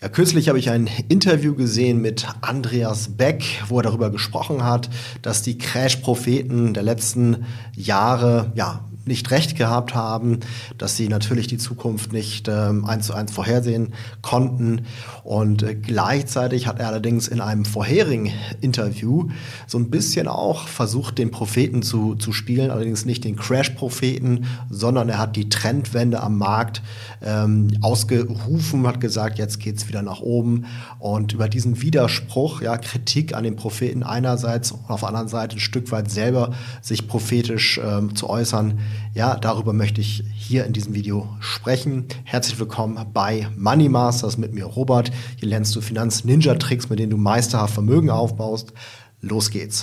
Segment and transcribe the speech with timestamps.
[0.00, 4.88] Ja, kürzlich habe ich ein Interview gesehen mit Andreas Beck, wo er darüber gesprochen hat,
[5.22, 10.40] dass die Crash-Propheten der letzten Jahre ja nicht recht gehabt haben,
[10.76, 14.82] dass sie natürlich die Zukunft nicht ähm, eins zu eins vorhersehen konnten.
[15.24, 18.30] Und äh, gleichzeitig hat er allerdings in einem vorherigen
[18.60, 19.28] Interview
[19.66, 25.08] so ein bisschen auch versucht, den Propheten zu, zu spielen, allerdings nicht den Crash-Propheten, sondern
[25.08, 26.82] er hat die Trendwende am Markt
[27.22, 30.66] ähm, ausgerufen, hat gesagt, jetzt geht's wieder nach oben.
[30.98, 35.56] Und über diesen Widerspruch, ja, Kritik an den Propheten einerseits und auf der anderen Seite
[35.56, 36.52] ein Stück weit selber
[36.82, 38.78] sich prophetisch ähm, zu äußern,
[39.14, 42.06] ja, darüber möchte ich hier in diesem Video sprechen.
[42.24, 45.10] Herzlich willkommen bei Money Masters mit mir, Robert.
[45.36, 48.72] Hier lernst du Finanz-Ninja-Tricks, mit denen du meisterhaft Vermögen aufbaust.
[49.20, 49.82] Los geht's.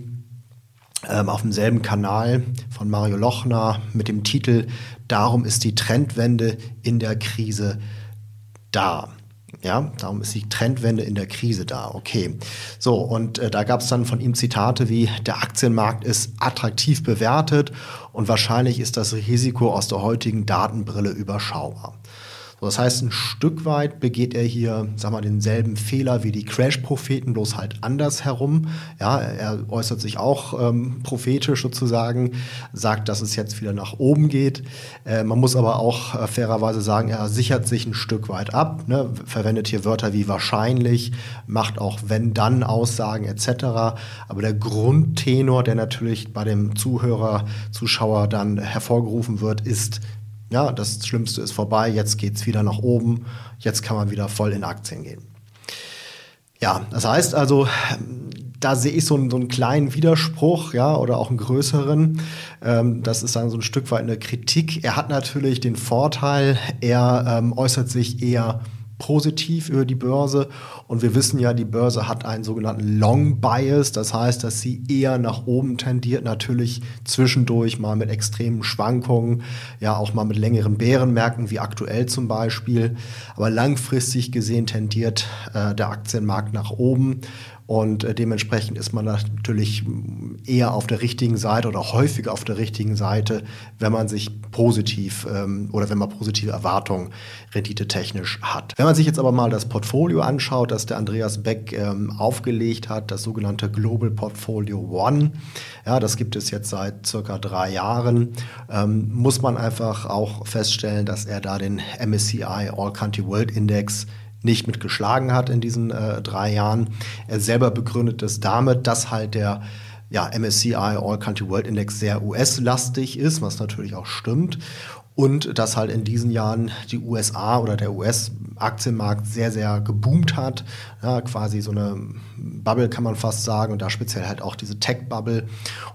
[1.07, 4.67] ähm, auf demselben Kanal von Mario Lochner mit dem Titel
[5.07, 7.79] Darum ist die Trendwende in der Krise
[8.71, 9.09] da.
[9.61, 11.91] Ja, darum ist die Trendwende in der Krise da.
[11.93, 12.37] Okay.
[12.79, 17.03] So, und äh, da gab es dann von ihm Zitate wie, der Aktienmarkt ist attraktiv
[17.03, 17.71] bewertet
[18.11, 21.97] und wahrscheinlich ist das Risiko aus der heutigen Datenbrille überschaubar.
[22.63, 27.33] Das heißt, ein Stück weit begeht er hier, sag mal, denselben Fehler wie die Crash-Propheten,
[27.33, 28.69] bloß halt anders herum.
[28.99, 32.31] Ja, er äußert sich auch ähm, prophetisch sozusagen,
[32.71, 34.63] sagt, dass es jetzt wieder nach oben geht.
[35.05, 38.87] Äh, man muss aber auch äh, fairerweise sagen, er sichert sich ein Stück weit ab,
[38.87, 39.09] ne?
[39.25, 41.11] verwendet hier Wörter wie wahrscheinlich,
[41.47, 43.63] macht auch wenn-dann Aussagen etc.
[44.27, 50.01] Aber der Grundtenor, der natürlich bei dem Zuhörer, Zuschauer dann hervorgerufen wird, ist
[50.53, 53.25] ja, das Schlimmste ist vorbei, jetzt geht es wieder nach oben,
[53.57, 55.21] jetzt kann man wieder voll in Aktien gehen.
[56.61, 57.67] Ja, das heißt also,
[58.59, 62.21] da sehe ich so einen, so einen kleinen Widerspruch, ja, oder auch einen größeren.
[62.61, 64.83] Ähm, das ist dann so ein Stück weit eine Kritik.
[64.83, 68.61] Er hat natürlich den Vorteil, er ähm, äußert sich eher
[68.97, 70.49] positiv über die Börse.
[70.87, 73.91] Und wir wissen ja, die Börse hat einen sogenannten Long Bias.
[73.91, 76.23] Das heißt, dass sie eher nach oben tendiert.
[76.23, 79.43] Natürlich zwischendurch mal mit extremen Schwankungen,
[79.79, 82.95] ja auch mal mit längeren Bärenmärkten wie aktuell zum Beispiel.
[83.35, 87.21] Aber langfristig gesehen tendiert äh, der Aktienmarkt nach oben.
[87.65, 89.83] Und äh, dementsprechend ist man natürlich
[90.45, 93.43] eher auf der richtigen Seite oder häufiger auf der richtigen Seite,
[93.79, 97.11] wenn man sich positiv ähm, oder wenn man positive Erwartungen
[97.53, 98.73] renditetechnisch hat.
[98.75, 102.89] Wenn man sich jetzt aber mal das Portfolio anschaut, das der Andreas Beck ähm, aufgelegt
[102.89, 105.31] hat, das sogenannte Global Portfolio One,
[105.85, 108.33] ja, das gibt es jetzt seit circa drei Jahren,
[108.69, 114.05] ähm, muss man einfach auch feststellen, dass er da den MSCI All Country World Index
[114.43, 116.89] nicht mit geschlagen hat in diesen äh, drei Jahren.
[117.27, 119.61] Er selber begründet es damit, dass halt der
[120.09, 124.59] ja, MSCI All Country World Index sehr US-lastig ist, was natürlich auch stimmt.
[125.15, 130.63] und dass halt in diesen Jahren die USA oder der US-Aktienmarkt sehr, sehr geboomt hat.
[131.03, 131.97] Ja, quasi so eine
[132.37, 135.45] Bubble kann man fast sagen und da speziell halt auch diese Tech-Bubble.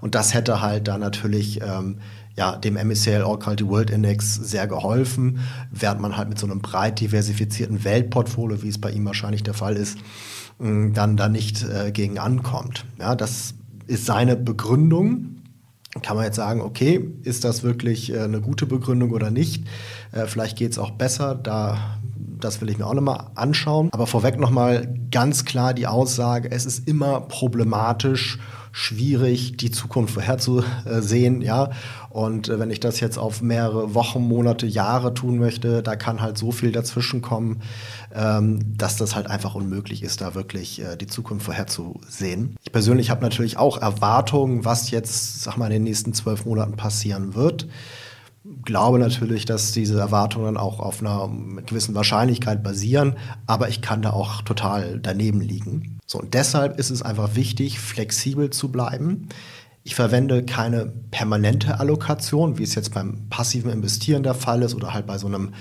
[0.01, 1.97] Und das hätte halt da natürlich ähm,
[2.39, 5.39] ja, dem MSCI All Country World Index sehr geholfen,
[5.71, 9.53] während man halt mit so einem breit diversifizierten Weltportfolio, wie es bei ihm wahrscheinlich der
[9.53, 9.97] Fall ist,
[10.57, 12.85] dann da nicht äh, gegen ankommt.
[12.97, 13.55] Ja, das
[13.87, 15.35] ist seine Begründung
[16.03, 19.65] kann man jetzt sagen, okay, ist das wirklich äh, eine gute Begründung oder nicht?
[20.11, 21.97] Äh, vielleicht geht es auch besser, da,
[22.39, 23.89] das will ich mir auch nochmal anschauen.
[23.91, 28.37] Aber vorweg nochmal ganz klar die Aussage, es ist immer problematisch,
[28.79, 31.71] schwierig, die Zukunft vorherzusehen, ja.
[32.09, 36.21] Und äh, wenn ich das jetzt auf mehrere Wochen, Monate, Jahre tun möchte, da kann
[36.21, 37.61] halt so viel dazwischen kommen,
[38.15, 42.55] ähm, dass das halt einfach unmöglich ist, da wirklich äh, die Zukunft vorherzusehen.
[42.63, 46.77] Ich persönlich habe natürlich auch Erwartungen, was jetzt, sag mal, in den nächsten zwölf Monaten
[46.77, 47.67] passieren wird
[48.63, 51.29] glaube natürlich, dass diese Erwartungen auch auf einer
[51.65, 53.15] gewissen Wahrscheinlichkeit basieren,
[53.47, 55.99] aber ich kann da auch total daneben liegen.
[56.05, 59.29] So, und deshalb ist es einfach wichtig, flexibel zu bleiben.
[59.89, 64.93] Ich verwende keine permanente Allokation, wie es jetzt beim passiven Investieren der Fall ist oder
[64.93, 65.51] halt bei so einem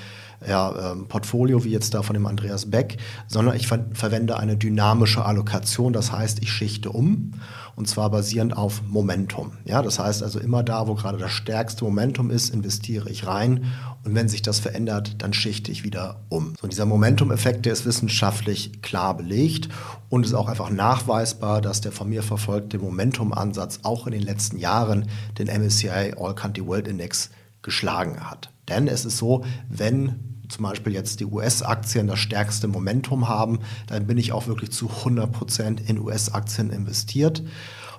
[0.46, 4.58] ja, ähm, Portfolio wie jetzt da von dem Andreas Beck, sondern ich ver verwende eine
[4.58, 5.94] dynamische Allokation.
[5.94, 7.32] Das heißt, ich schichte um
[7.74, 9.52] und zwar basierend auf Momentum.
[9.64, 13.66] Ja, das heißt also immer da, wo gerade das stärkste Momentum ist, investiere ich rein
[14.04, 16.54] und wenn sich das verändert, dann schichte ich wieder um.
[16.60, 19.68] So, dieser Momentum-Effekt, der ist wissenschaftlich klar belegt
[20.08, 24.58] und ist auch einfach nachweisbar, dass der von mir verfolgte Momentum-Ansatz auch in den letzten
[24.58, 27.30] Jahren den MSCI All Country World Index
[27.62, 28.50] geschlagen hat.
[28.68, 34.06] Denn es ist so, wenn zum Beispiel jetzt die US-Aktien das stärkste Momentum haben, dann
[34.06, 37.42] bin ich auch wirklich zu 100 Prozent in US-Aktien investiert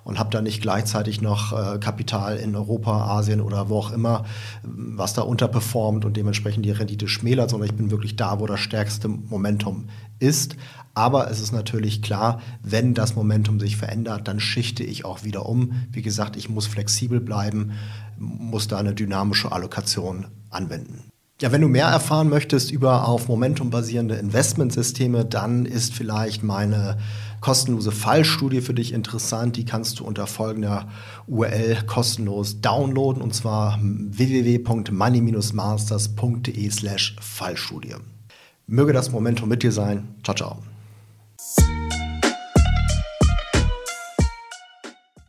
[0.10, 4.26] und habe da nicht gleichzeitig noch äh, Kapital in Europa, Asien oder wo auch immer,
[4.64, 8.60] was da unterperformt und dementsprechend die Rendite schmälert, sondern ich bin wirklich da, wo das
[8.60, 9.86] stärkste Momentum
[10.18, 10.56] ist.
[10.96, 15.46] Aber es ist natürlich klar, wenn das Momentum sich verändert, dann schichte ich auch wieder
[15.46, 15.74] um.
[15.92, 17.74] Wie gesagt, ich muss flexibel bleiben,
[18.18, 21.04] muss da eine dynamische Allokation anwenden.
[21.42, 26.98] Ja, wenn du mehr erfahren möchtest über auf Momentum basierende Investmentsysteme, dann ist vielleicht meine
[27.42, 29.58] kostenlose Fallstudie für dich interessant.
[29.58, 30.88] Die kannst du unter folgender
[31.28, 37.96] URL kostenlos downloaden und zwar www.money-masters.de slash Fallstudie.
[38.68, 40.16] Möge das Momentum mit dir sein.
[40.24, 40.69] Ciao, ciao.